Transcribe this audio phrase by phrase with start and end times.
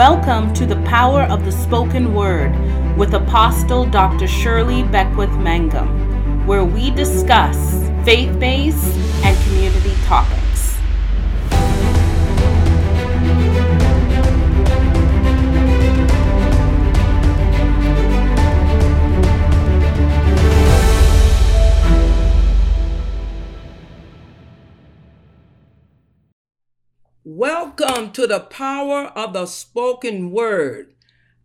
[0.00, 2.56] Welcome to the Power of the Spoken Word
[2.96, 4.26] with Apostle Dr.
[4.26, 10.39] Shirley Beckwith Mangum, where we discuss faith based and community topics.
[27.80, 30.92] Welcome to the power of the spoken word.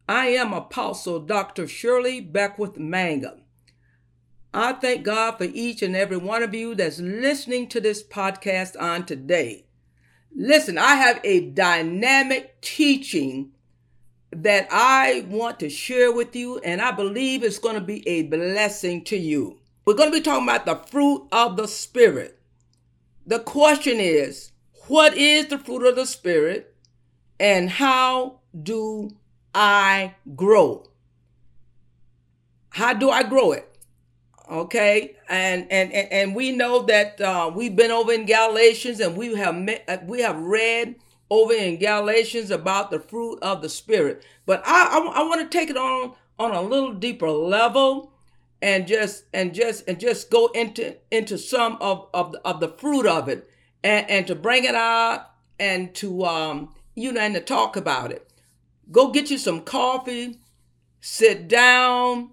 [0.10, 1.66] I am Apostle Dr.
[1.66, 3.44] Shirley Beckwith Mangum.
[4.54, 8.76] I thank God for each and every one of you that's listening to this podcast
[8.78, 9.68] on today.
[10.36, 13.52] Listen, I have a dynamic teaching
[14.32, 18.24] that I want to share with you, and I believe it's going to be a
[18.24, 19.60] blessing to you.
[19.86, 22.38] We're going to be talking about the fruit of the Spirit.
[23.26, 24.52] The question is,
[24.88, 26.76] what is the fruit of the Spirit
[27.40, 29.16] and how do
[29.54, 30.88] I grow?
[32.70, 33.72] How do I grow it?
[34.50, 39.34] Okay, and and and, we know that uh, we've been over in Galatians, and we
[39.36, 40.96] have met, uh, we have read
[41.32, 44.24] over in Galatians about the fruit of the Spirit.
[44.46, 48.12] But I I, I want to take it on on a little deeper level,
[48.62, 53.08] and just and just and just go into into some of of of the fruit
[53.08, 53.50] of it
[53.86, 58.12] and, and to bring it out and to um you know and to talk about
[58.12, 58.28] it.
[58.92, 60.40] Go get you some coffee
[61.02, 62.32] sit down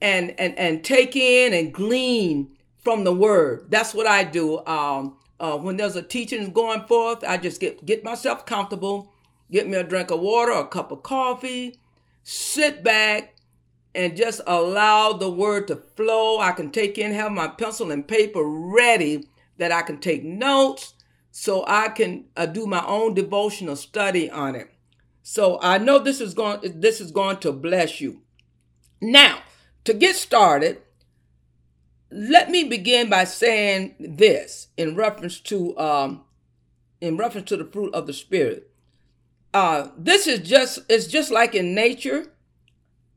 [0.00, 3.66] and and and take in and glean from the word.
[3.70, 4.64] That's what i do.
[4.66, 9.12] Um uh, when there's a teaching going forth i just get get myself comfortable
[9.50, 11.80] get me a drink of water a cup of coffee
[12.22, 13.34] sit back
[13.94, 16.38] and just allow the word to flow.
[16.38, 19.26] I can take in have my pencil and paper ready
[19.62, 20.94] that I can take notes
[21.30, 24.68] so I can uh, do my own devotional study on it.
[25.22, 28.22] So I know this is going this is going to bless you.
[29.00, 29.38] Now,
[29.84, 30.82] to get started,
[32.10, 36.24] let me begin by saying this in reference to um,
[37.00, 38.68] in reference to the fruit of the spirit.
[39.54, 42.32] Uh, this is just it's just like in nature.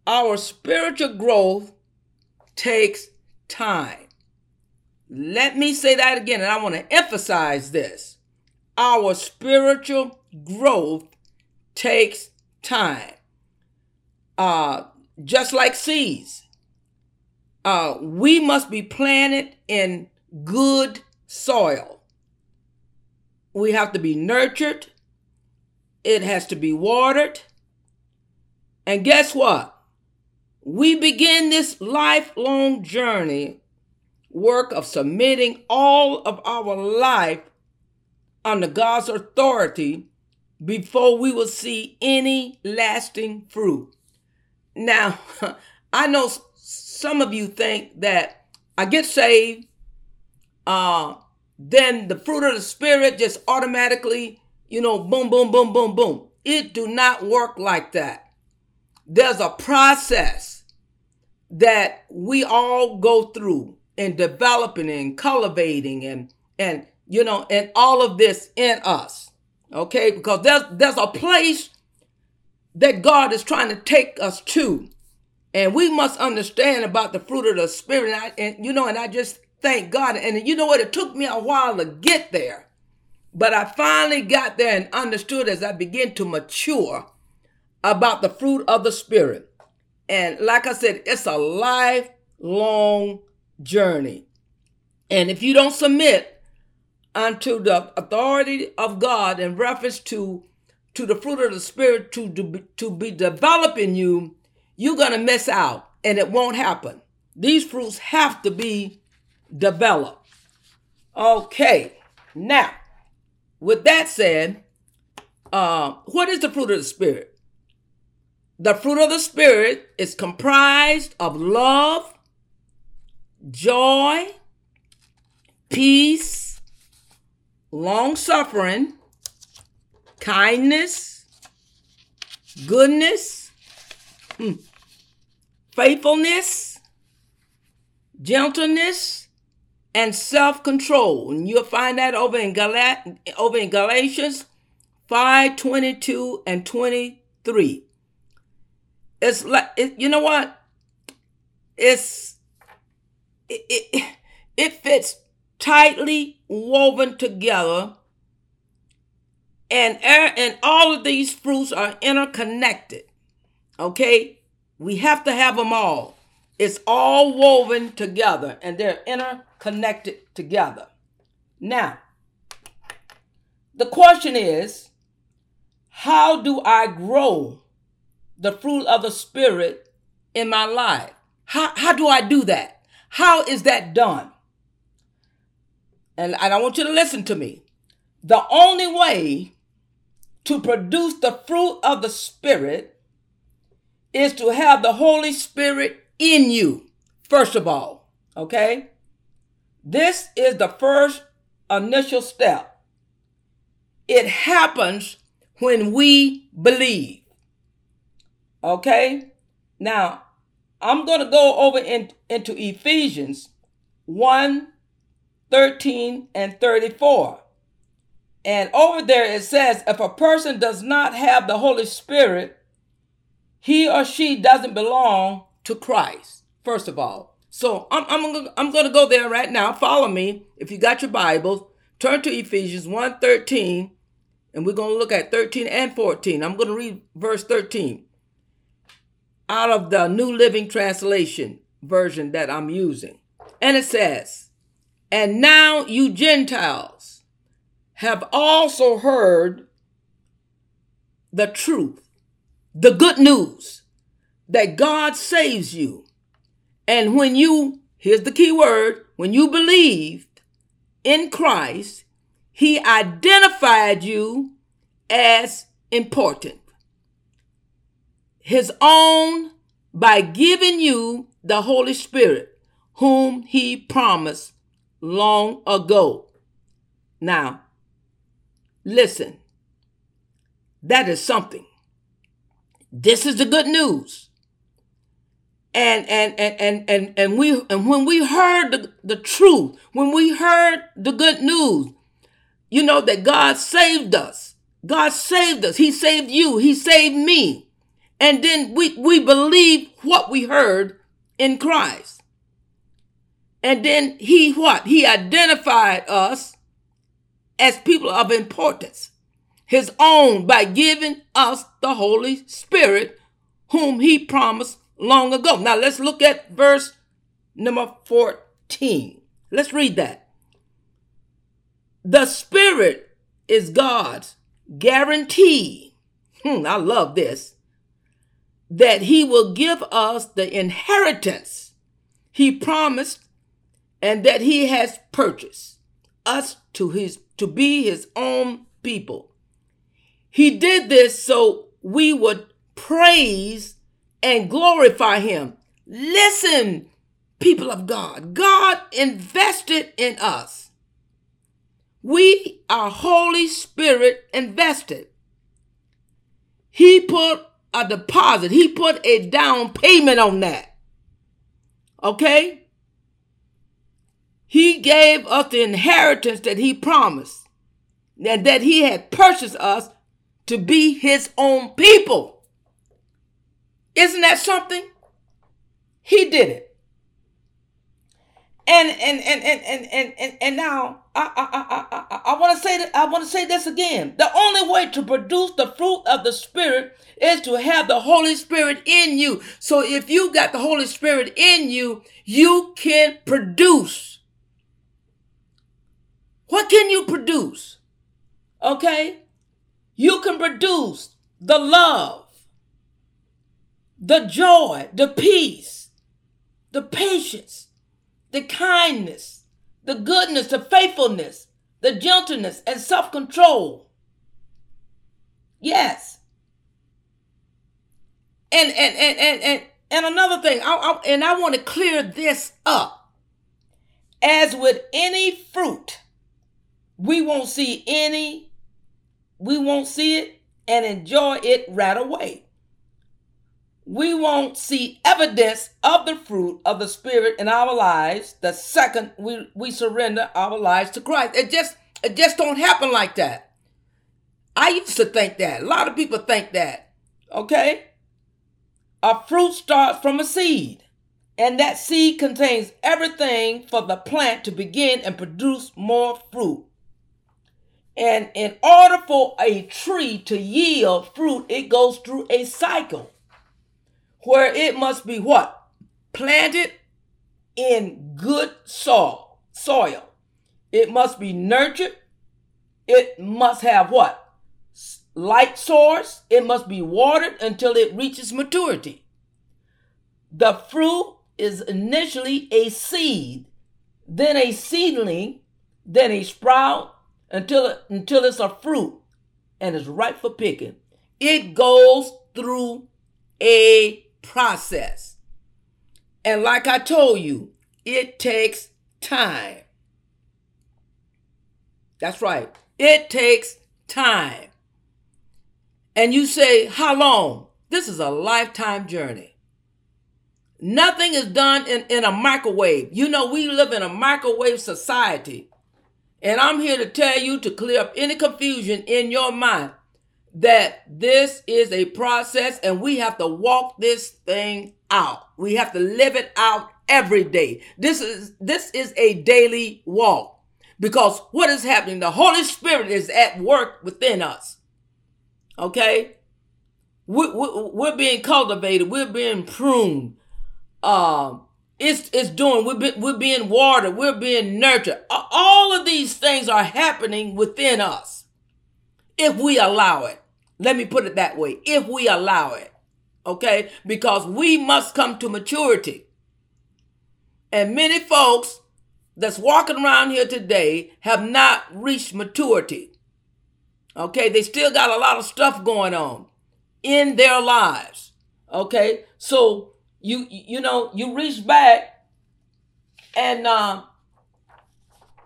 [0.05, 1.71] Our spiritual growth
[2.55, 3.07] takes
[3.47, 4.04] time.
[5.09, 8.17] Let me say that again, and I want to emphasize this.
[8.77, 11.05] Our spiritual growth
[11.75, 13.13] takes time.
[14.37, 14.85] Uh,
[15.23, 16.47] just like seeds,
[17.63, 20.09] uh, we must be planted in
[20.43, 22.01] good soil.
[23.53, 24.87] We have to be nurtured,
[26.03, 27.41] it has to be watered.
[28.85, 29.75] And guess what?
[30.61, 33.61] We begin this lifelong journey
[34.35, 37.39] work of submitting all of our life
[38.43, 40.07] under God's authority
[40.63, 43.95] before we will see any lasting fruit.
[44.75, 45.17] Now,
[45.93, 48.45] I know some of you think that
[48.77, 49.67] I get saved,
[50.67, 51.15] uh,
[51.57, 56.27] then the fruit of the spirit just automatically, you know, boom, boom, boom, boom, boom.
[56.43, 58.25] It do not work like that.
[59.07, 60.63] There's a process
[61.49, 68.01] that we all go through and developing and cultivating and and you know and all
[68.01, 69.31] of this in us
[69.75, 70.11] okay?
[70.11, 71.69] Because there's there's a place
[72.73, 74.89] that god is trying to take us to.
[75.53, 78.13] And we must understand about the fruit of the spirit.
[78.13, 80.15] And, I, and you know and i just thank god.
[80.15, 80.81] And you know what?
[80.81, 82.67] It took me a while to get there.
[83.33, 87.07] But i finally got there and understood as i began to mature
[87.83, 89.51] about the fruit of the spirit.
[90.07, 93.19] And like i said it's a lifelong
[93.61, 94.25] journey.
[95.09, 96.41] And if you don't submit
[97.13, 100.43] unto the authority of God in reference to
[100.95, 104.33] to the fruit of the spirit to, to, to be developing you,
[104.77, 107.01] you're going to miss out and it won't happen.
[107.35, 109.01] These fruits have to be
[109.55, 110.29] developed.
[111.15, 111.97] Okay.
[112.33, 112.71] Now,
[113.59, 114.63] with that said,
[115.51, 117.37] uh, what is the fruit of the spirit?
[118.57, 122.13] The fruit of the spirit is comprised of love,
[123.49, 124.27] joy,
[125.69, 126.59] peace,
[127.71, 128.93] long suffering,
[130.19, 131.25] kindness,
[132.67, 133.51] goodness,
[134.37, 134.53] hmm,
[135.73, 136.79] faithfulness,
[138.21, 139.27] gentleness,
[139.93, 141.31] and self-control.
[141.31, 144.45] And you'll find that over in Gal- over in Galatians
[145.07, 147.83] 5, 22 and 23.
[149.21, 150.61] It's like it, you know what?
[151.77, 152.34] It's
[153.49, 154.17] it, it,
[154.57, 155.17] it fits
[155.59, 157.95] tightly woven together
[159.69, 163.03] And, and all of these fruits are interconnected.
[163.79, 164.39] Okay?
[164.77, 166.17] We have to have them all.
[166.57, 170.87] It's all woven together and they're interconnected together.
[171.59, 171.97] Now,
[173.73, 174.89] the question is
[175.89, 177.61] how do I grow
[178.37, 179.89] the fruit of the Spirit
[180.33, 181.11] in my life?
[181.45, 182.74] How, how do I do that?
[183.15, 184.29] How is that done?
[186.17, 187.61] And, and I want you to listen to me.
[188.21, 189.53] The only way
[190.43, 192.99] to produce the fruit of the Spirit
[194.11, 196.87] is to have the Holy Spirit in you,
[197.29, 198.09] first of all.
[198.35, 198.89] Okay?
[199.81, 201.23] This is the first
[201.71, 202.81] initial step.
[204.09, 205.15] It happens
[205.59, 207.21] when we believe.
[208.61, 209.31] Okay?
[209.79, 210.24] Now,
[210.81, 213.49] I'm going to go over in, into Ephesians
[214.05, 214.67] 1
[215.51, 217.39] 13 and 34.
[218.43, 222.57] And over there it says, if a person does not have the Holy Spirit,
[223.59, 227.37] he or she doesn't belong to Christ, first of all.
[227.49, 229.71] So I'm, I'm, I'm going to go there right now.
[229.71, 230.45] Follow me.
[230.57, 231.63] If you got your Bibles,
[231.99, 233.91] turn to Ephesians 1 13,
[234.53, 236.43] and we're going to look at 13 and 14.
[236.43, 238.05] I'm going to read verse 13
[239.47, 243.19] out of the New Living Translation version that I'm using.
[243.61, 244.49] And it says,
[245.11, 247.23] And now you Gentiles,
[247.95, 249.67] have also heard
[251.31, 252.09] the truth,
[252.73, 253.83] the good news
[254.49, 256.05] that God saves you.
[256.87, 260.41] And when you, here's the key word, when you believed
[261.03, 262.03] in Christ,
[262.51, 264.51] he identified you
[265.09, 266.59] as important.
[268.45, 269.51] His own
[269.93, 272.59] by giving you the Holy Spirit,
[272.95, 274.53] whom he promised
[275.01, 276.27] long ago.
[277.19, 277.61] Now,
[278.85, 279.37] Listen,
[280.83, 281.65] that is something.
[282.91, 284.29] This is the good news.
[285.73, 290.13] And and and and and, and we and when we heard the, the truth, when
[290.13, 291.87] we heard the good news,
[292.69, 294.55] you know that God saved us.
[294.85, 295.77] God saved us.
[295.77, 296.57] He saved you.
[296.59, 297.64] He saved me.
[298.19, 300.99] And then we, we believe what we heard
[301.37, 302.21] in Christ.
[303.61, 304.85] And then he what?
[304.85, 306.55] He identified us
[307.57, 309.11] as people of importance,
[309.65, 313.19] his own by giving us the Holy Spirit,
[313.71, 315.57] whom he promised long ago.
[315.57, 316.93] Now let's look at verse
[317.55, 319.21] number 14.
[319.51, 320.27] Let's read that.
[322.03, 323.09] The Spirit
[323.47, 324.35] is God's
[324.77, 325.95] guarantee.
[326.43, 327.54] Hmm, I love this.
[328.77, 331.71] That he will give us the inheritance
[332.31, 333.21] he promised
[334.01, 335.79] and that he has purchased
[336.25, 339.31] us to his to be his own people.
[340.29, 343.75] He did this so we would praise
[344.21, 345.53] and glorify him.
[345.87, 346.89] Listen,
[347.39, 350.71] people of God, God invested in us.
[352.03, 355.07] We are Holy Spirit invested.
[356.69, 357.45] He put
[357.75, 360.75] a deposit, He put a down payment on that.
[362.03, 362.65] Okay?
[364.47, 367.47] He gave us the inheritance that he promised
[368.23, 369.89] and that he had purchased us
[370.45, 372.43] to be his own people.
[373.95, 374.87] Isn't that something?
[376.01, 376.64] He did it.
[378.67, 382.57] And and and and and and and, and now I I I I, I want
[382.57, 384.15] to say that I want to say this again.
[384.17, 388.35] The only way to produce the fruit of the spirit is to have the Holy
[388.35, 389.41] Spirit in you.
[389.59, 394.15] So if you got the Holy Spirit in you, you can produce
[396.47, 397.77] what can you produce?
[398.61, 399.19] Okay?
[399.95, 402.27] You can produce the love,
[403.99, 405.89] the joy, the peace,
[406.71, 407.67] the patience,
[408.35, 409.45] the kindness,
[409.85, 411.47] the goodness, the faithfulness,
[411.79, 413.87] the gentleness, and self control.
[415.61, 416.19] Yes.
[418.51, 422.03] And, and, and, and, and, and another thing, I, I, and I want to clear
[422.03, 423.09] this up.
[424.21, 425.99] As with any fruit,
[426.97, 428.51] we won't see any,
[429.39, 432.44] we won't see it and enjoy it right away.
[433.85, 439.11] We won't see evidence of the fruit of the Spirit in our lives the second
[439.17, 441.35] we, we surrender our lives to Christ.
[441.35, 443.51] It just it just don't happen like that.
[444.55, 445.61] I used to think that.
[445.61, 446.93] A lot of people think that.
[447.31, 447.85] Okay?
[449.03, 450.83] A fruit starts from a seed.
[451.37, 456.65] And that seed contains everything for the plant to begin and produce more fruit.
[457.97, 463.11] And in order for a tree to yield fruit, it goes through a cycle
[464.25, 465.63] where it must be what?
[466.13, 466.71] Planted
[467.55, 470.03] in good soil, soil.
[470.71, 471.95] It must be nurtured.
[472.87, 474.33] It must have what?
[475.13, 476.23] Light source.
[476.29, 479.05] It must be watered until it reaches maturity.
[480.31, 483.45] The fruit is initially a seed,
[484.07, 485.39] then a seedling,
[485.85, 486.95] then a sprout
[487.31, 488.99] until until it's a fruit
[489.59, 490.75] and is ripe for picking.
[491.19, 492.87] It goes through
[493.41, 495.17] a process.
[496.23, 497.51] And like I told you,
[497.85, 499.59] it takes time.
[501.99, 502.53] That's right.
[502.77, 504.49] It takes time.
[505.95, 507.47] And you say, How long?
[507.69, 509.37] This is a lifetime journey.
[510.59, 512.89] Nothing is done in, in a microwave.
[512.91, 515.49] You know, we live in a microwave society.
[516.21, 519.71] And I'm here to tell you to clear up any confusion in your mind
[520.35, 525.27] that this is a process and we have to walk this thing out.
[525.37, 527.61] We have to live it out every day.
[527.77, 530.39] This is this is a daily walk
[530.79, 532.01] because what is happening?
[532.01, 534.57] The Holy Spirit is at work within us.
[535.57, 536.17] Okay,
[537.07, 538.91] we're, we're, we're being cultivated.
[538.91, 540.17] We're being pruned.
[540.83, 541.43] Um,
[541.79, 542.65] it's it's doing.
[542.65, 543.95] We're be, we're being watered.
[543.95, 544.99] We're being nurtured.
[545.09, 548.25] All of these things are happening within us
[549.17, 550.21] if we allow it.
[550.59, 551.59] Let me put it that way.
[551.65, 552.73] If we allow it,
[553.25, 556.05] okay, because we must come to maturity.
[557.51, 558.61] And many folks
[559.17, 562.91] that's walking around here today have not reached maturity.
[563.97, 566.25] Okay, they still got a lot of stuff going on
[566.83, 568.11] in their lives.
[568.51, 572.05] Okay, so you you know you reach back
[573.15, 573.83] and uh,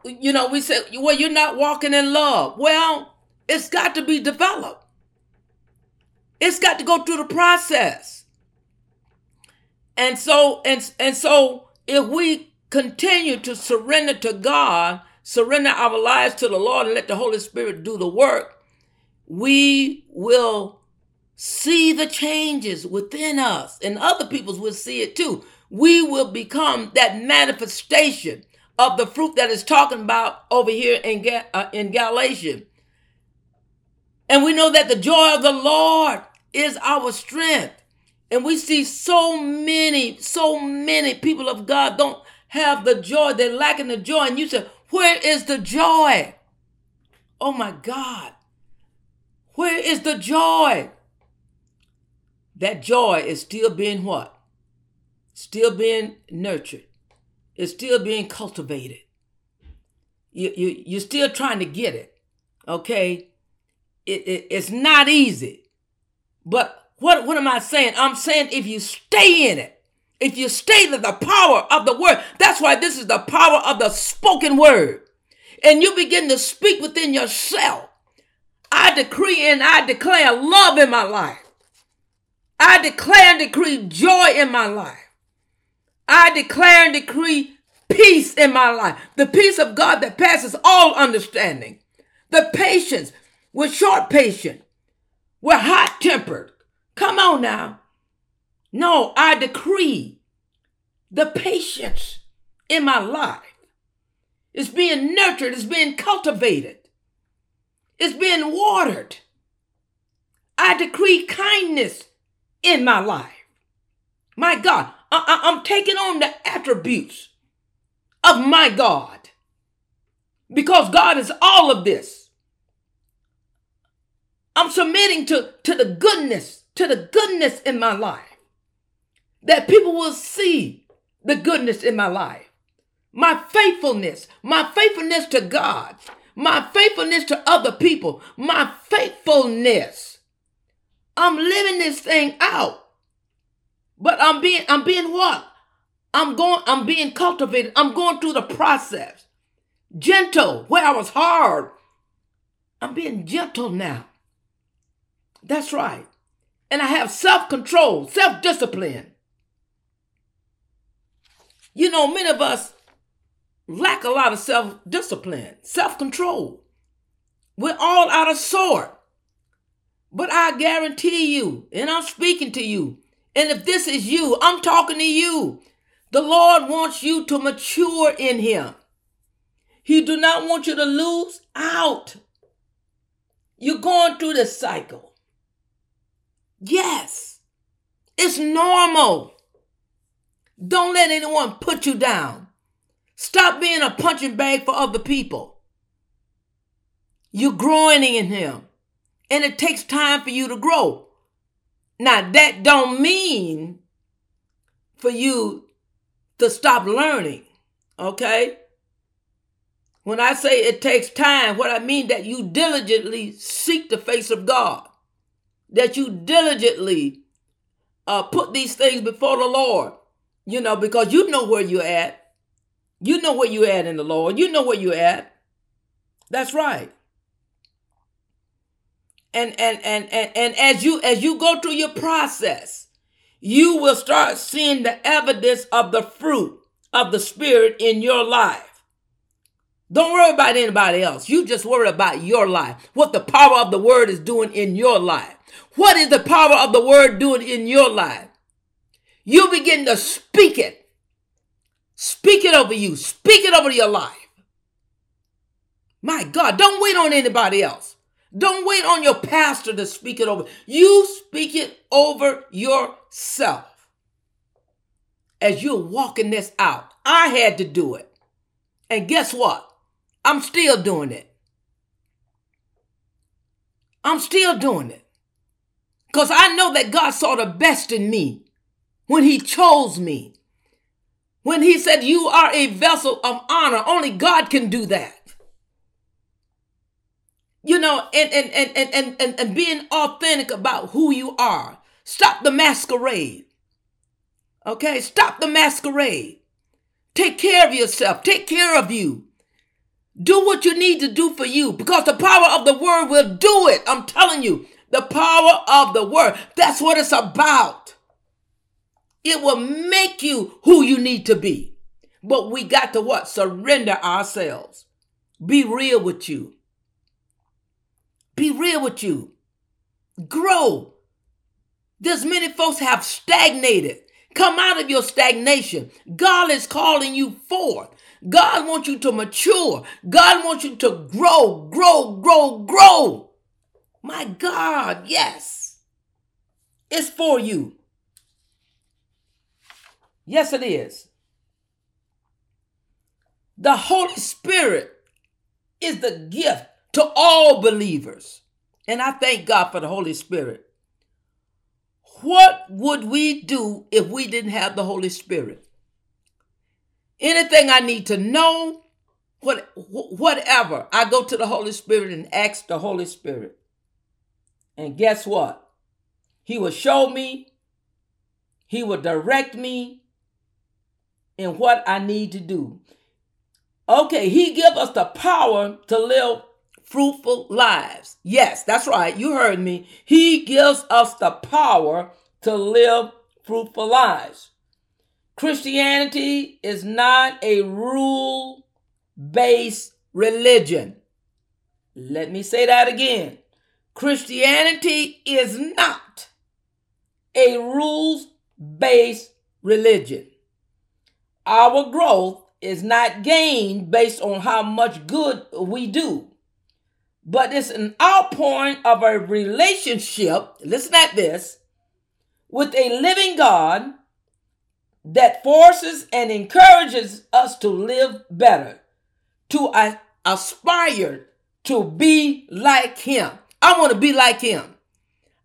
[0.06, 2.56] you know we said well you're not walking in love.
[2.58, 3.16] Well,
[3.48, 4.86] it's got to be developed.
[6.40, 8.26] It's got to go through the process.
[9.98, 16.36] And so and and so if we continue to surrender to God, surrender our lives
[16.36, 18.58] to the Lord, and let the Holy Spirit do the work,
[19.28, 20.80] we will
[21.36, 25.44] see the changes within us, and other people will see it too.
[25.70, 28.44] We will become that manifestation
[28.78, 31.96] of the fruit that is talking about over here in, uh, in.
[34.30, 36.22] And we know that the joy of the Lord
[36.54, 37.76] is our strength.
[38.32, 43.34] And we see so many, so many people of God don't have the joy.
[43.34, 44.28] They're lacking the joy.
[44.28, 46.36] And you said, Where is the joy?
[47.42, 48.34] Oh my God.
[49.54, 50.92] Where is the joy?
[52.56, 54.38] That joy is still being what?
[55.34, 56.84] Still being nurtured.
[57.56, 59.00] It's still being cultivated.
[60.32, 62.18] You, you, you're still trying to get it.
[62.68, 63.30] Okay?
[64.06, 65.69] It, it, it's not easy.
[66.46, 67.94] But what, what am I saying?
[67.98, 69.82] I'm saying if you stay in it,
[70.20, 73.62] if you stay in the power of the word, that's why this is the power
[73.66, 75.02] of the spoken word.
[75.64, 77.90] And you begin to speak within yourself.
[78.72, 81.40] I decree and I declare love in my life.
[82.60, 85.08] I declare and decree joy in my life.
[86.08, 89.00] I declare and decree peace in my life.
[89.16, 91.80] The peace of God that passes all understanding.
[92.30, 93.14] The patience.
[93.54, 94.62] We're short patient.
[95.42, 96.52] We're hot tempered.
[96.96, 97.80] Come on now.
[98.72, 100.20] No, I decree
[101.10, 102.20] the patience
[102.68, 103.56] in my life
[104.54, 106.78] is being nurtured, it's being cultivated,
[107.98, 109.18] it's being watered.
[110.58, 112.10] I decree kindness
[112.62, 113.32] in my life.
[114.36, 117.30] My God, I, am taking on the attributes
[118.24, 119.30] of my God
[120.54, 122.29] because God is all of this.
[124.60, 128.38] I'm submitting to, to the goodness to the goodness in my life.
[129.44, 130.86] That people will see
[131.24, 132.52] the goodness in my life.
[133.12, 135.96] My faithfulness, my faithfulness to God,
[136.36, 140.20] my faithfulness to other people, my faithfulness.
[141.16, 142.86] I'm living this thing out.
[143.98, 145.46] But I'm being I'm being what?
[146.14, 147.72] I'm going I'm being cultivated.
[147.78, 149.26] I'm going through the process.
[149.98, 151.72] Gentle where I was hard.
[152.82, 154.09] I'm being gentle now.
[155.44, 156.06] That's right
[156.72, 159.12] and I have self control, self discipline.
[161.74, 162.74] You know, many of us
[163.68, 166.64] lack a lot of self discipline, self control.
[167.58, 168.96] We're all out of sort.
[170.12, 172.98] But I guarantee you, and I'm speaking to you,
[173.36, 175.62] and if this is you, I'm talking to you.
[176.12, 178.74] The Lord wants you to mature in Him.
[179.84, 182.16] He do not want you to lose out.
[183.58, 185.09] You're going through this cycle.
[186.60, 187.40] Yes,
[188.18, 189.34] it's normal.
[190.66, 192.48] Don't let anyone put you down.
[193.16, 195.62] Stop being a punching bag for other people.
[197.32, 198.68] You're growing in Him,
[199.30, 201.08] and it takes time for you to grow.
[202.00, 203.80] Now, that don't mean
[204.98, 205.70] for you
[206.40, 207.44] to stop learning,
[207.98, 208.58] okay?
[210.04, 214.32] When I say it takes time, what I mean that you diligently seek the face
[214.32, 214.89] of God,
[215.72, 217.22] that you diligently
[218.08, 219.94] uh, put these things before the Lord,
[220.46, 222.16] you know, because you know where you're at.
[223.02, 224.38] You know where you're at in the Lord.
[224.38, 225.36] You know where you're at.
[226.30, 226.92] That's right.
[229.34, 232.88] And and and and, and as you as you go through your process,
[233.40, 236.60] you will start seeing the evidence of the fruit
[236.92, 238.84] of the Spirit in your life.
[239.92, 241.30] Don't worry about anybody else.
[241.30, 242.90] You just worry about your life.
[242.94, 245.36] What the power of the word is doing in your life.
[245.76, 248.28] What is the power of the word doing in your life?
[249.24, 250.90] You begin to speak it.
[251.96, 252.96] Speak it over you.
[252.96, 254.30] Speak it over your life.
[256.02, 257.96] My God, don't wait on anybody else.
[258.36, 260.46] Don't wait on your pastor to speak it over.
[260.66, 263.88] You speak it over yourself.
[265.42, 268.10] As you're walking this out, I had to do it.
[268.90, 269.70] And guess what?
[270.24, 271.34] I'm still doing it.
[274.04, 275.06] I'm still doing it.
[276.12, 278.44] Because I know that God saw the best in me
[279.08, 280.34] when He chose me.
[281.44, 285.16] When He said, You are a vessel of honor, only God can do that.
[287.64, 291.78] You know, and and and and and, and, being authentic about who you are.
[292.04, 293.46] Stop the masquerade.
[294.66, 295.02] Okay?
[295.02, 296.40] Stop the masquerade.
[297.14, 298.24] Take care of yourself.
[298.24, 299.26] Take care of you.
[300.22, 303.36] Do what you need to do for you because the power of the word will
[303.36, 303.84] do it.
[303.88, 306.38] I'm telling you, the power of the word.
[306.56, 307.96] That's what it's about.
[309.24, 311.76] It will make you who you need to be.
[312.24, 313.28] But we got to what?
[313.28, 314.86] Surrender ourselves.
[315.44, 316.56] Be real with you.
[318.36, 319.34] Be real with you.
[320.28, 320.94] Grow.
[322.00, 324.00] There's many folks have stagnated.
[324.36, 325.92] Come out of your stagnation.
[326.16, 327.90] God is calling you forth.
[328.28, 329.84] God wants you to mature.
[330.10, 333.29] God wants you to grow, grow, grow, grow.
[334.02, 335.80] My God, yes.
[336.90, 337.76] It's for you.
[340.26, 341.10] Yes, it is.
[343.58, 344.92] The Holy Spirit
[345.82, 348.42] is the gift to all believers.
[348.88, 350.66] And I thank God for the Holy Spirit.
[352.22, 355.66] What would we do if we didn't have the Holy Spirit?
[357.20, 358.82] Anything I need to know,
[359.42, 363.59] what, whatever, I go to the Holy Spirit and ask the Holy Spirit.
[364.80, 365.68] And guess what?
[366.46, 367.52] He will show me,
[368.66, 370.04] He will direct me
[371.38, 372.80] in what I need to do.
[373.90, 376.44] Okay, He give us the power to live
[376.82, 378.16] fruitful lives.
[378.24, 379.18] Yes, that's right.
[379.18, 379.86] You heard me.
[380.06, 382.12] He gives us the power
[382.44, 383.12] to live
[383.44, 384.52] fruitful lives.
[385.36, 388.66] Christianity is not a rule
[389.30, 390.96] based religion.
[391.98, 393.39] Let me say that again.
[394.00, 396.30] Christianity is not
[397.36, 400.26] a rules based religion.
[401.46, 406.30] Our growth is not gained based on how much good we do,
[407.26, 411.58] but it's an outpouring of a relationship, listen at this,
[412.48, 413.96] with a living God
[415.04, 418.80] that forces and encourages us to live better,
[419.50, 421.26] to aspire
[421.66, 423.32] to be like Him.
[423.62, 424.76] I want to be like Him.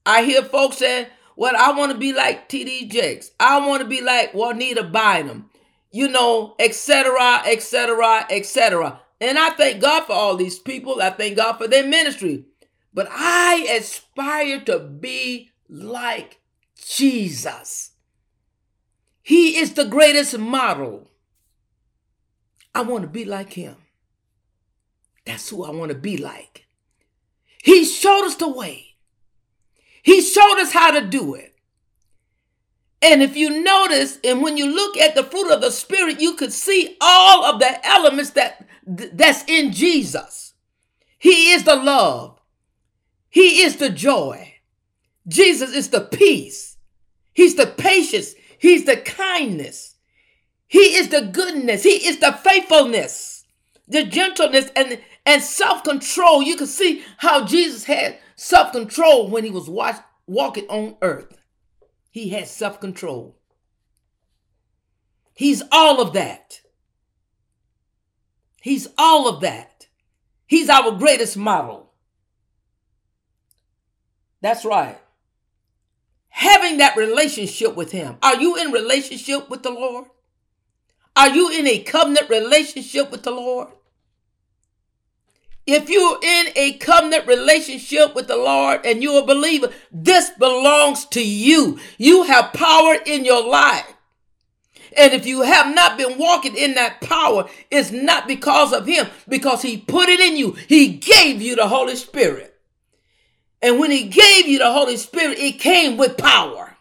[0.06, 3.30] I hear folks say, well, I want to be like TD Jakes.
[3.40, 5.50] I want to be like Juanita Bynum,
[5.90, 9.00] you know, etc., etc., etc.
[9.20, 11.00] And I thank God for all these people.
[11.00, 12.44] I thank God for their ministry.
[12.92, 16.40] But I aspire to be like
[16.76, 17.92] Jesus.
[19.22, 21.10] He is the greatest model.
[22.74, 23.76] I want to be like him.
[25.24, 26.63] That's who I want to be like.
[27.64, 28.96] He showed us the way.
[30.02, 31.56] He showed us how to do it.
[33.00, 36.34] And if you notice, and when you look at the fruit of the Spirit, you
[36.34, 40.52] could see all of the elements that that's in Jesus.
[41.18, 42.38] He is the love.
[43.30, 44.56] He is the joy.
[45.26, 46.76] Jesus is the peace.
[47.32, 48.34] He's the patience.
[48.58, 49.96] He's the kindness.
[50.66, 51.82] He is the goodness.
[51.82, 53.46] He is the faithfulness,
[53.88, 59.44] the gentleness, and, And self control, you can see how Jesus had self control when
[59.44, 61.40] he was watch, walking on earth.
[62.10, 63.38] He had self control.
[65.34, 66.60] He's all of that.
[68.62, 69.88] He's all of that.
[70.46, 71.92] He's our greatest model.
[74.40, 74.98] That's right.
[76.28, 78.16] Having that relationship with Him.
[78.22, 80.06] Are you in relationship with the Lord?
[81.16, 83.68] Are you in a covenant relationship with the Lord?
[85.66, 91.06] If you're in a covenant relationship with the Lord and you're a believer, this belongs
[91.06, 91.78] to you.
[91.96, 93.94] You have power in your life.
[94.96, 99.06] And if you have not been walking in that power, it's not because of Him,
[99.26, 100.52] because He put it in you.
[100.68, 102.54] He gave you the Holy Spirit.
[103.62, 106.76] And when He gave you the Holy Spirit, it came with power.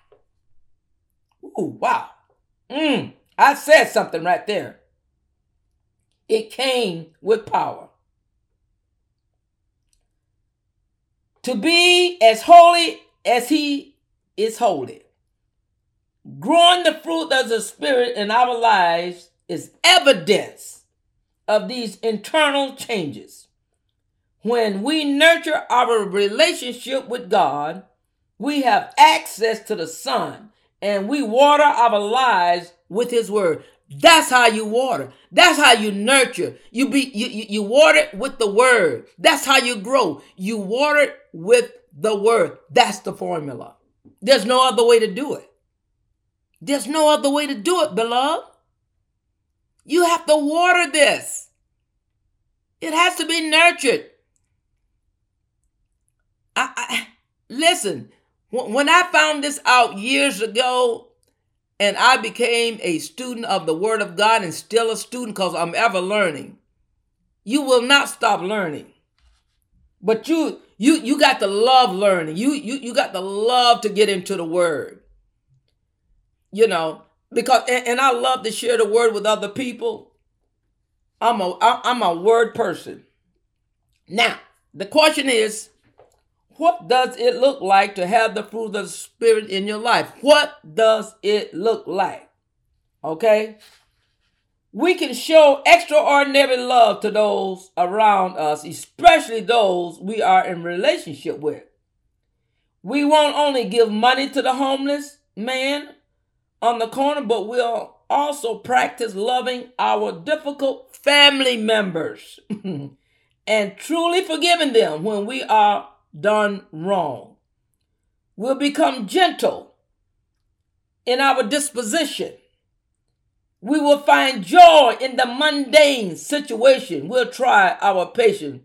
[1.42, 2.10] Wow.
[2.70, 4.80] Mm, I said something right there.
[6.28, 7.83] It came with power.
[11.44, 13.96] To be as holy as He
[14.38, 15.04] is holy.
[16.40, 20.86] Growing the fruit of the Spirit in our lives is evidence
[21.48, 23.50] of these internal changes.
[24.42, 27.84] When we nurture our relationship with God,
[28.40, 30.50] we have access to the Son
[30.82, 33.66] and we water our lives with His Word.
[34.00, 35.12] That's how you water.
[35.32, 36.58] That's how you nurture.
[36.72, 39.08] You be you, you, water it with the word.
[39.18, 40.22] That's how you grow.
[40.36, 42.58] You water it with the word.
[42.70, 43.76] That's the formula.
[44.22, 45.50] There's no other way to do it.
[46.62, 48.48] There's no other way to do it, beloved.
[49.86, 51.50] You have to water this.
[52.80, 54.10] It has to be nurtured.
[56.56, 57.08] I, I
[57.50, 58.12] listen.
[58.50, 61.08] When I found this out years ago,
[61.84, 65.56] and I became a student of the Word of God, and still a student because
[65.56, 66.58] I'm ever learning.
[67.44, 68.88] You will not stop learning,
[70.02, 72.38] but you you you got to love learning.
[72.38, 75.04] You you you got to love to get into the Word
[76.54, 77.02] you know,
[77.34, 80.12] because and, and I love to share the word with other people.
[81.20, 83.06] I'm a I'm a word person.
[84.08, 84.40] Now,
[84.74, 85.70] the question is,
[86.58, 90.12] what does it look like to have the fruit of the spirit in your life?
[90.22, 92.30] What does it look like?
[93.04, 93.58] Okay?
[94.72, 101.40] We can show extraordinary love to those around us, especially those we are in relationship
[101.40, 101.64] with.
[102.82, 105.90] We won't only give money to the homeless man
[106.62, 112.40] on the corner, but we'll also practice loving our difficult family members
[113.48, 117.36] and truly forgiving them when we are done wrong.
[118.36, 119.76] We'll become gentle
[121.06, 122.34] in our disposition.
[123.62, 127.08] We will find joy in the mundane situation.
[127.08, 128.64] We'll try our patience.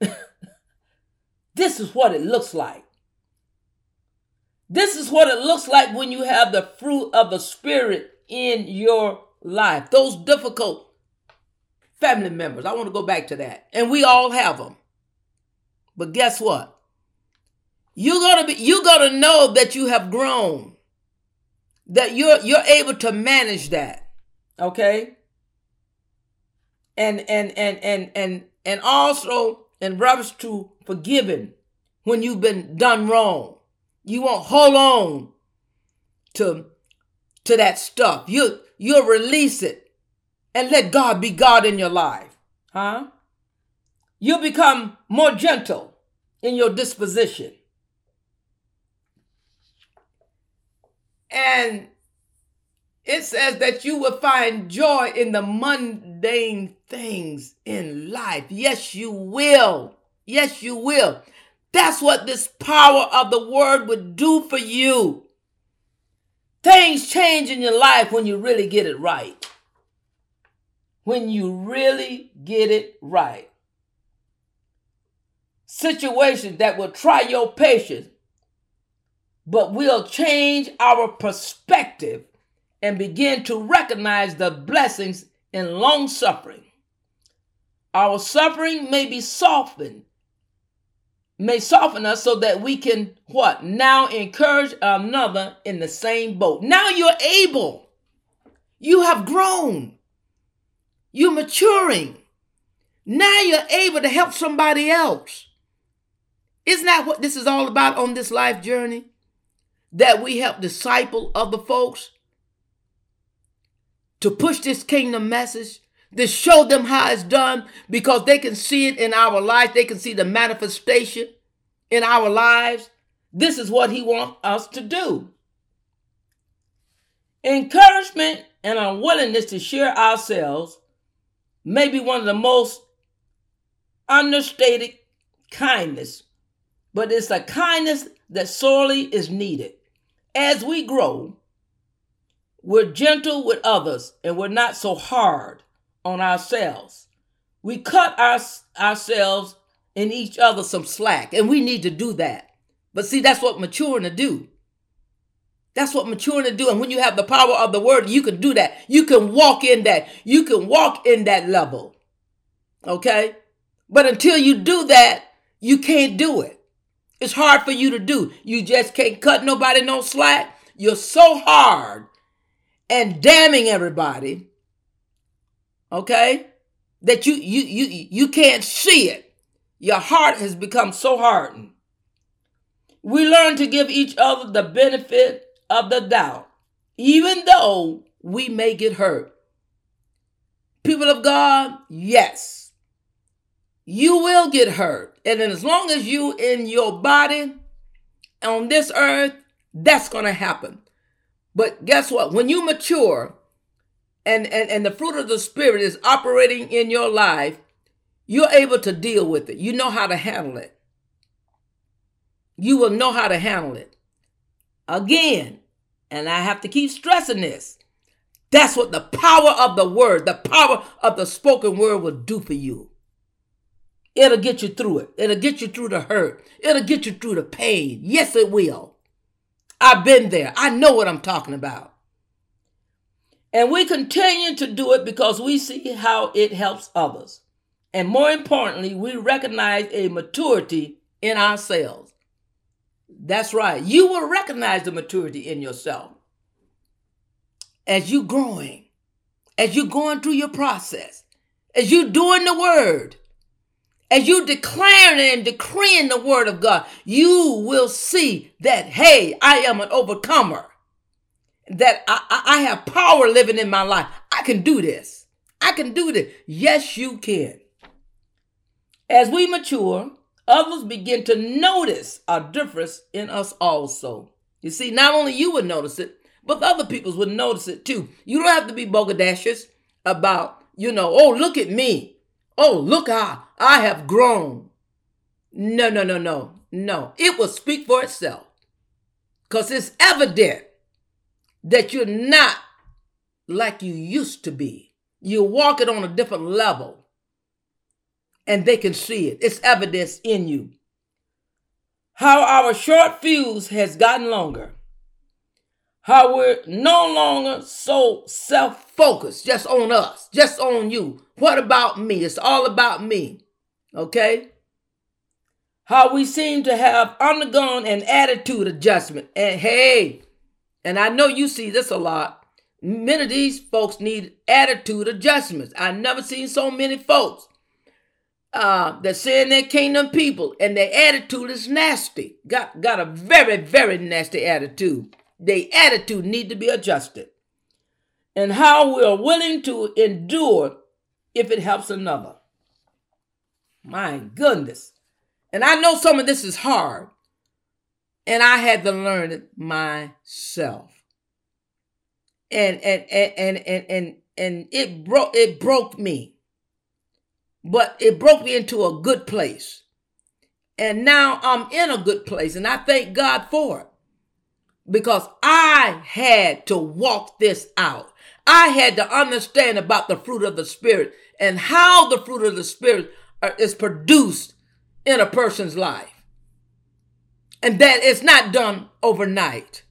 [1.54, 2.84] this is what it looks like
[4.72, 8.66] this is what it looks like when you have the fruit of the Spirit in
[8.68, 9.90] your life.
[9.90, 10.90] Those difficult
[12.00, 12.64] family members.
[12.64, 13.66] I want to go back to that.
[13.74, 14.76] And we all have them.
[15.96, 16.78] But guess what?
[17.94, 20.76] You're gonna be you're gonna know that you have grown.
[21.86, 24.08] That you're you're able to manage that.
[24.58, 25.16] Okay?
[26.96, 31.52] And and and and and and also in reference to forgiving
[32.04, 33.56] when you've been done wrong.
[34.04, 35.28] You won't hold on
[36.34, 36.66] to,
[37.44, 38.24] to that stuff.
[38.28, 39.92] You, you'll release it
[40.54, 42.36] and let God be God in your life.
[42.72, 43.08] Huh?
[44.24, 45.96] You'll become more gentle
[46.42, 47.54] in your disposition.
[51.28, 51.88] And
[53.04, 58.44] it says that you will find joy in the mundane things in life.
[58.48, 59.96] Yes, you will.
[60.24, 61.20] Yes, you will.
[61.72, 65.26] That's what this power of the word would do for you.
[66.62, 69.44] Things change in your life when you really get it right.
[71.02, 73.48] When you really get it right.
[75.74, 78.06] Situations that will try your patience,
[79.46, 82.24] but we'll change our perspective
[82.82, 86.62] and begin to recognize the blessings in long suffering.
[87.94, 90.04] Our suffering may be softened
[91.38, 93.64] may soften us so that we can what?
[93.64, 96.62] Now encourage another in the same boat.
[96.62, 97.88] Now you're able.
[98.78, 99.94] You have grown.
[101.12, 102.18] You're maturing.
[103.06, 105.46] Now you're able to help somebody else.
[106.64, 109.06] Isn't that what this is all about on this life journey?
[109.92, 112.10] That we help disciple other folks
[114.20, 115.80] to push this kingdom message
[116.16, 119.74] to show them how it's done because they can see it in our lives.
[119.74, 121.28] They can see the manifestation
[121.90, 122.90] in our lives.
[123.32, 125.30] This is what He wants us to do.
[127.44, 130.78] Encouragement and unwillingness to share ourselves
[131.64, 132.82] may be one of the most
[134.08, 134.92] understated
[135.50, 136.24] kindness,
[136.94, 139.72] but it's a kindness that sorely is needed.
[140.34, 141.36] As we grow,
[142.62, 145.62] we're gentle with others and we're not so hard
[146.04, 147.08] on ourselves.
[147.62, 148.40] We cut our,
[148.78, 149.56] ourselves
[149.94, 152.50] and each other some slack, and we need to do that.
[152.94, 154.48] But see, that's what maturing to do.
[155.74, 156.68] That's what maturing to do.
[156.70, 158.78] And when you have the power of the word, you can do that.
[158.88, 160.08] You can walk in that.
[160.24, 161.94] You can walk in that level.
[162.86, 163.36] Okay?
[163.88, 165.24] But until you do that,
[165.60, 166.61] you can't do it.
[167.22, 168.32] It's hard for you to do.
[168.42, 170.58] You just can't cut nobody no slack.
[170.76, 172.06] You're so hard
[172.90, 174.48] and damning everybody.
[175.92, 176.48] Okay?
[177.02, 179.34] That you you you you can't see it.
[179.78, 181.70] Your heart has become so hardened.
[183.02, 186.48] We learn to give each other the benefit of the doubt,
[186.96, 189.34] even though we may get hurt.
[190.82, 192.61] People of God, yes,
[193.84, 195.18] you will get hurt.
[195.24, 197.54] And as long as you in your body
[198.42, 199.34] on this earth,
[199.74, 200.78] that's going to happen.
[201.54, 202.32] But guess what?
[202.32, 203.34] When you mature
[204.24, 207.58] and, and, and the fruit of the Spirit is operating in your life,
[208.26, 209.58] you're able to deal with it.
[209.58, 210.78] You know how to handle it.
[212.56, 213.96] You will know how to handle it.
[214.88, 215.58] Again,
[216.10, 217.78] and I have to keep stressing this.
[218.50, 222.40] That's what the power of the word, the power of the spoken word will do
[222.40, 222.91] for you.
[224.14, 225.10] It'll get you through it.
[225.16, 226.44] It'll get you through the hurt.
[226.60, 228.00] It'll get you through the pain.
[228.02, 228.96] Yes, it will.
[229.80, 230.52] I've been there.
[230.56, 231.94] I know what I'm talking about.
[233.52, 237.40] And we continue to do it because we see how it helps others.
[237.92, 242.12] And more importantly, we recognize a maturity in ourselves.
[243.08, 243.82] That's right.
[243.82, 246.12] You will recognize the maturity in yourself
[247.86, 248.86] as you're growing,
[249.58, 251.24] as you're going through your process,
[251.74, 253.16] as you're doing the word,
[254.12, 259.60] as you declaring and decreeing the word of God, you will see that, hey, I
[259.60, 260.66] am an overcomer.
[261.70, 264.06] That I, I have power living in my life.
[264.30, 265.24] I can do this.
[265.62, 266.30] I can do this.
[266.46, 267.60] Yes, you can.
[269.08, 270.10] As we mature,
[270.46, 274.32] others begin to notice a difference in us also.
[274.60, 278.10] You see, not only you would notice it, but other people would notice it too.
[278.26, 279.68] You don't have to be bogadashus
[280.04, 282.11] about, you know, oh, look at me.
[282.56, 284.70] Oh, look how I have grown.
[285.52, 287.12] No, no, no, no, no.
[287.16, 288.46] It will speak for itself.
[289.48, 290.64] Because it's evident
[291.64, 292.56] that you're not
[293.48, 294.92] like you used to be.
[295.20, 297.06] You're walking on a different level
[298.46, 299.38] and they can see it.
[299.40, 300.70] It's evidence in you.
[302.14, 304.74] How our short fuse has gotten longer.
[306.02, 311.24] How we're no longer so self focused, just on us, just on you.
[311.38, 312.24] What about me?
[312.24, 313.40] It's all about me.
[313.94, 314.48] Okay?
[315.84, 319.28] How we seem to have undergone an attitude adjustment.
[319.36, 320.22] And hey,
[320.84, 322.44] and I know you see this a lot.
[322.80, 325.72] Many of these folks need attitude adjustments.
[325.78, 327.46] I never seen so many folks
[328.52, 332.36] uh, that saying they're kingdom people and their attitude is nasty.
[332.44, 335.14] Got, got a very, very nasty attitude.
[335.42, 337.30] Their attitude need to be adjusted.
[338.36, 340.76] And how we are willing to endure
[341.34, 342.36] if it helps another.
[343.84, 344.92] My goodness.
[345.52, 347.08] And I know some of this is hard.
[348.24, 350.92] And I had to learn it myself.
[352.52, 356.36] And and and and and and, and it broke it broke me
[357.64, 359.82] but it broke me into a good place.
[360.78, 363.86] And now I'm in a good place, and I thank God for it
[364.90, 368.12] because I had to walk this out.
[368.46, 372.56] I had to understand about the fruit of the Spirit and how the fruit of
[372.56, 373.10] the Spirit
[373.58, 374.54] is produced
[375.04, 376.22] in a person's life.
[377.62, 379.84] And that it's not done overnight.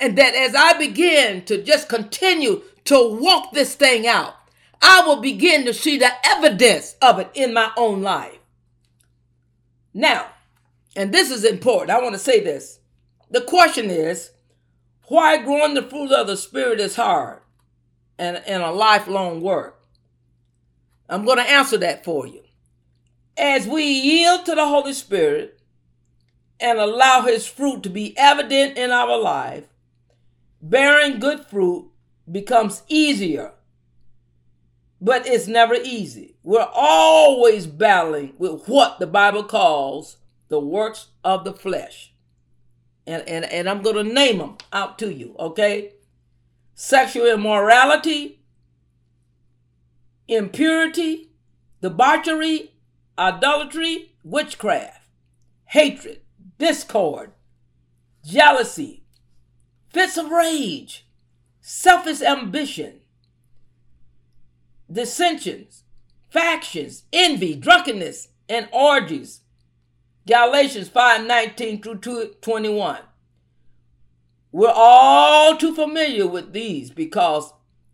[0.00, 4.34] And that as I begin to just continue to walk this thing out,
[4.80, 8.38] I will begin to see the evidence of it in my own life.
[9.92, 10.28] Now,
[10.94, 12.78] and this is important, I want to say this.
[13.30, 14.30] The question is
[15.08, 17.40] why growing the fruit of the Spirit is hard
[18.18, 19.80] and, and a lifelong work?
[21.08, 22.42] I'm going to answer that for you.
[23.36, 25.60] As we yield to the Holy Spirit
[26.58, 29.66] and allow His fruit to be evident in our life,
[30.60, 31.90] bearing good fruit
[32.30, 33.52] becomes easier
[35.00, 36.36] but it's never easy.
[36.42, 40.16] We're always battling with what the Bible calls
[40.48, 42.12] the works of the flesh.
[43.06, 45.92] And, and, and I'm going to name them out to you, okay?
[46.74, 48.40] Sexual immorality,
[50.28, 51.30] impurity,
[51.80, 52.72] debauchery,
[53.18, 55.08] idolatry, witchcraft,
[55.66, 56.20] hatred,
[56.58, 57.32] discord,
[58.24, 59.04] jealousy,
[59.88, 61.06] fits of rage,
[61.60, 63.00] selfish ambition,
[64.90, 65.84] dissensions,
[66.28, 69.40] factions, envy, drunkenness, and orgies.
[70.26, 72.98] Galatians 5 19 through 21.
[74.50, 77.52] We're all too familiar with these because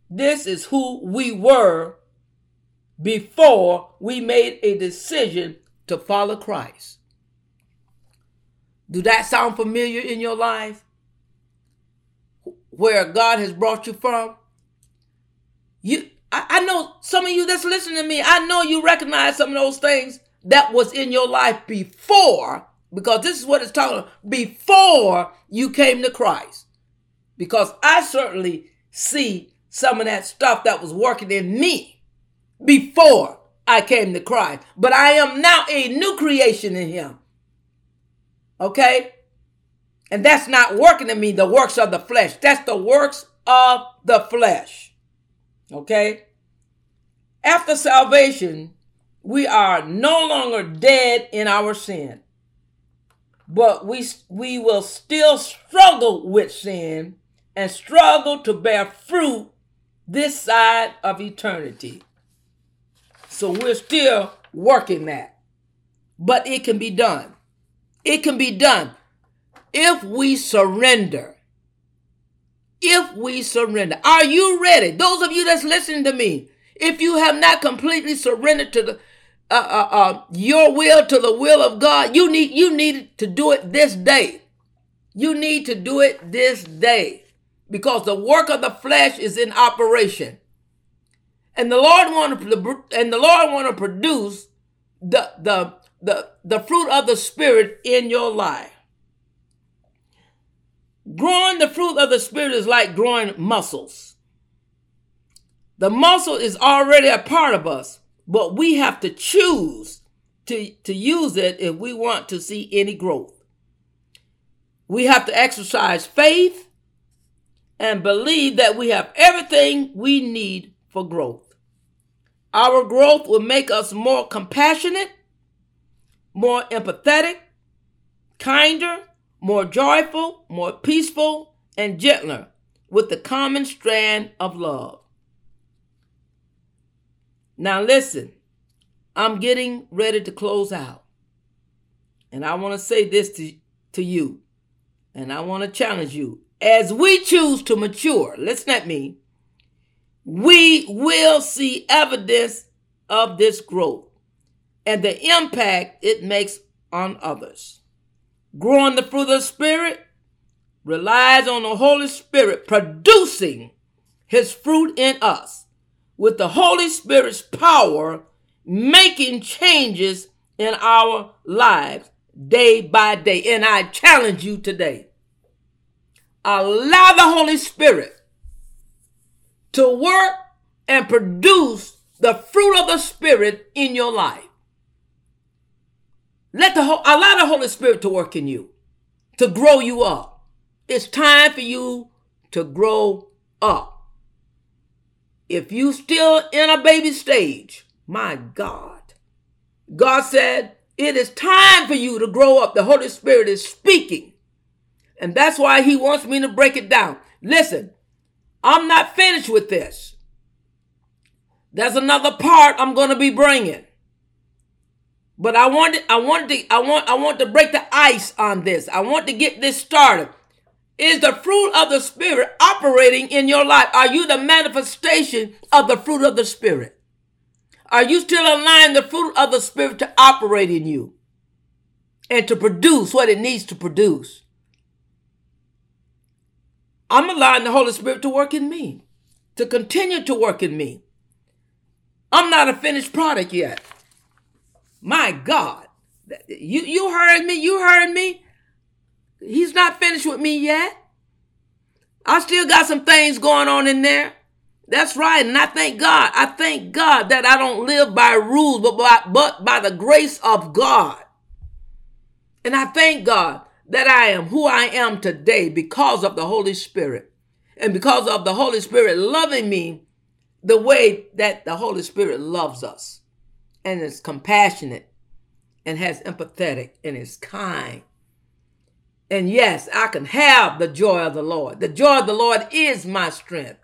[0.09, 1.97] this is who we were
[3.01, 6.99] before we made a decision to follow Christ.
[8.91, 10.85] Do that sound familiar in your life?
[12.71, 14.37] Where God has brought you from?
[15.83, 19.37] You I, I know some of you that's listening to me, I know you recognize
[19.37, 23.71] some of those things that was in your life before, because this is what it's
[23.71, 26.67] talking about, before you came to Christ.
[27.37, 32.03] Because I certainly see some of that stuff that was working in me
[32.65, 34.63] before I came to Christ.
[34.77, 37.19] But I am now a new creation in Him.
[38.61, 39.15] Okay?
[40.11, 42.37] And that's not working in me, the works of the flesh.
[42.37, 44.95] That's the works of the flesh.
[45.73, 46.25] Okay?
[47.43, 48.75] After salvation,
[49.23, 52.21] we are no longer dead in our sin.
[53.49, 57.17] But we, we will still struggle with sin
[57.55, 59.49] and struggle to bear fruit
[60.09, 62.03] this side of eternity.
[63.29, 65.39] So we're still working that.
[66.19, 67.35] But it can be done.
[68.05, 68.93] It can be done
[69.73, 71.37] if we surrender.
[72.81, 74.01] If we surrender.
[74.05, 74.91] Are you ready?
[74.91, 78.99] Those of you that's listening to me, if you have not completely surrendered to the
[79.53, 83.27] uh, uh, uh, your will to the will of God, you need you need to
[83.27, 84.41] do it this day.
[85.15, 87.25] You need to do it this day
[87.71, 90.39] because the work of the flesh is in operation,
[91.55, 94.47] and the Lord want to and the Lord want to produce
[95.03, 98.73] the the the the fruit of the spirit in your life.
[101.15, 104.17] Growing the fruit of the spirit is like growing muscles.
[105.77, 107.99] The muscle is already a part of us,
[108.33, 110.01] but we have to choose
[110.47, 113.45] to, to use it if we want to see any growth.
[114.89, 116.71] We have to exercise faith
[117.79, 121.55] and believe that we have everything we need for growth.
[122.55, 125.11] Our growth will make us more compassionate,
[126.33, 127.37] more empathetic,
[128.39, 129.01] kinder,
[129.43, 132.49] more joyful, more peaceful, and gentler
[132.89, 135.02] with the common strand of love.
[137.63, 138.33] Now, listen,
[139.15, 141.05] I'm getting ready to close out.
[142.33, 143.53] And I want to say this to,
[143.93, 144.41] to you,
[145.15, 146.41] and I want to challenge you.
[146.61, 149.19] As we choose to mature, listen at me,
[150.25, 152.65] we will see evidence
[153.09, 154.09] of this growth
[154.85, 156.59] and the impact it makes
[156.93, 157.81] on others.
[158.59, 160.05] Growing the fruit of the Spirit
[160.85, 163.71] relies on the Holy Spirit producing
[164.27, 165.67] his fruit in us
[166.17, 168.23] with the Holy Spirit's power,
[168.65, 172.11] making changes in our lives
[172.49, 173.43] day by day.
[173.55, 175.09] And I challenge you today
[176.45, 178.21] allow the Holy Spirit
[179.73, 180.35] to work
[180.89, 184.45] and produce the fruit of the Spirit in your life.
[186.53, 188.71] Let the allow the Holy Spirit to work in you,
[189.39, 190.45] to grow you up.
[190.87, 192.09] It's time for you
[192.51, 193.29] to grow
[193.63, 193.92] up.
[195.53, 199.03] If you still in a baby stage, my God,
[199.95, 202.75] God said, it is time for you to grow up.
[202.75, 204.33] The Holy Spirit is speaking.
[205.21, 207.19] And that's why he wants me to break it down.
[207.43, 207.91] Listen,
[208.65, 210.17] I'm not finished with this.
[211.71, 213.85] There's another part I'm going to be bringing.
[215.37, 218.65] But I wanted, I wanted to, I want, I want to break the ice on
[218.65, 218.89] this.
[218.89, 220.31] I want to get this started.
[221.03, 223.89] Is the fruit of the Spirit operating in your life?
[223.93, 226.97] Are you the manifestation of the fruit of the Spirit?
[227.91, 231.15] Are you still allowing the fruit of the Spirit to operate in you
[232.31, 234.43] and to produce what it needs to produce?
[237.11, 239.05] I'm allowing the Holy Spirit to work in me,
[239.57, 241.03] to continue to work in me.
[242.31, 243.81] I'm not a finished product yet.
[245.01, 245.89] My God.
[246.47, 247.55] You, you heard me.
[247.55, 248.42] You heard me.
[249.45, 250.97] He's not finished with me yet.
[252.25, 254.33] I still got some things going on in there.
[254.87, 255.45] That's right.
[255.45, 256.31] And I thank God.
[256.35, 260.39] I thank God that I don't live by rules, but by, but by the grace
[260.45, 261.23] of God.
[262.65, 266.75] And I thank God that I am who I am today because of the Holy
[266.75, 267.33] Spirit
[267.77, 270.05] and because of the Holy Spirit loving me
[270.63, 273.21] the way that the Holy Spirit loves us
[273.85, 275.09] and is compassionate
[275.85, 278.03] and has empathetic and is kind.
[279.33, 281.81] And yes, I can have the joy of the Lord.
[281.81, 283.81] The joy of the Lord is my strength.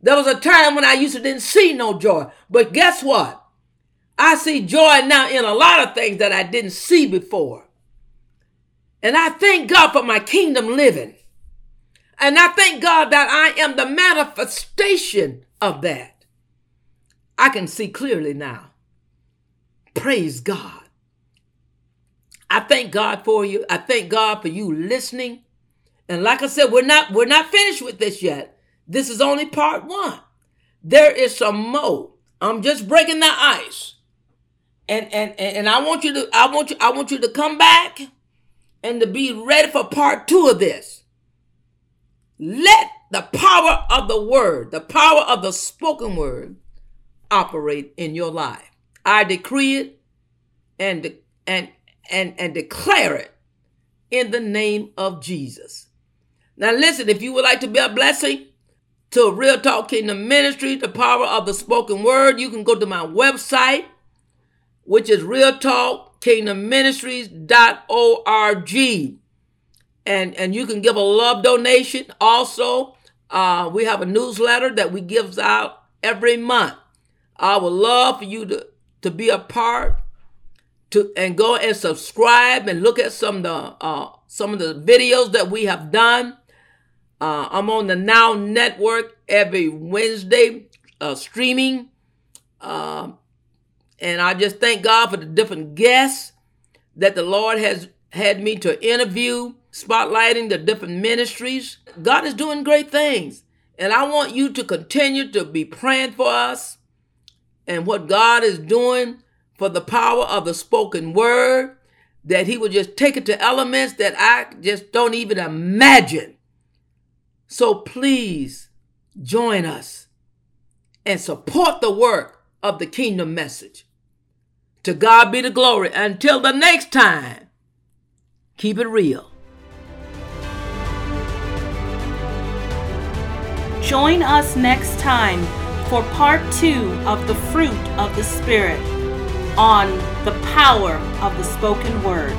[0.00, 3.44] There was a time when I used to didn't see no joy, but guess what?
[4.18, 7.68] I see joy now in a lot of things that I didn't see before.
[9.04, 11.14] And I thank God for my kingdom living.
[12.18, 16.24] And I thank God that I am the manifestation of that.
[17.38, 18.70] I can see clearly now.
[19.94, 20.81] Praise God.
[22.52, 23.64] I thank God for you.
[23.70, 25.40] I thank God for you listening.
[26.06, 28.58] And like I said, we're not we're not finished with this yet.
[28.86, 30.20] This is only part 1.
[30.84, 32.10] There is some more.
[32.42, 33.94] I'm just breaking the ice.
[34.86, 37.56] And and and I want you to I want you I want you to come
[37.56, 38.00] back
[38.82, 41.04] and to be ready for part 2 of this.
[42.38, 46.56] Let the power of the word, the power of the spoken word
[47.30, 48.70] operate in your life.
[49.06, 50.00] I decree it
[50.78, 51.14] and
[51.46, 51.70] and
[52.10, 53.34] and, and declare it
[54.10, 55.88] in the name of Jesus.
[56.56, 58.46] Now, listen, if you would like to be a blessing
[59.10, 62.86] to Real Talk Kingdom Ministry, the power of the spoken word, you can go to
[62.86, 63.86] my website,
[64.84, 67.38] which is Real Talk Kingdom Ministries.org.
[70.04, 72.06] And, and you can give a love donation.
[72.20, 72.96] Also,
[73.30, 76.74] uh, we have a newsletter that we gives out every month.
[77.36, 78.66] I would love for you to,
[79.02, 80.01] to be a part
[80.92, 84.74] to and go and subscribe and look at some of the uh, some of the
[84.74, 86.36] videos that we have done.
[87.20, 90.66] Uh, I'm on the Now Network every Wednesday
[91.00, 91.90] uh, streaming,
[92.60, 93.18] um,
[94.00, 96.32] and I just thank God for the different guests
[96.96, 101.78] that the Lord has had me to interview, spotlighting the different ministries.
[102.02, 103.44] God is doing great things,
[103.78, 106.78] and I want you to continue to be praying for us
[107.66, 109.22] and what God is doing
[109.54, 111.76] for the power of the spoken word,
[112.24, 116.36] that he would just take it to elements that I just don't even imagine.
[117.46, 118.70] So please
[119.20, 120.06] join us
[121.04, 123.86] and support the work of the kingdom message.
[124.84, 125.90] To God be the glory.
[125.92, 127.48] Until the next time,
[128.56, 129.30] keep it real.
[133.82, 135.44] Join us next time
[135.86, 138.80] for part two of the fruit of the Spirit
[139.56, 139.90] on
[140.24, 142.36] the power of the spoken word.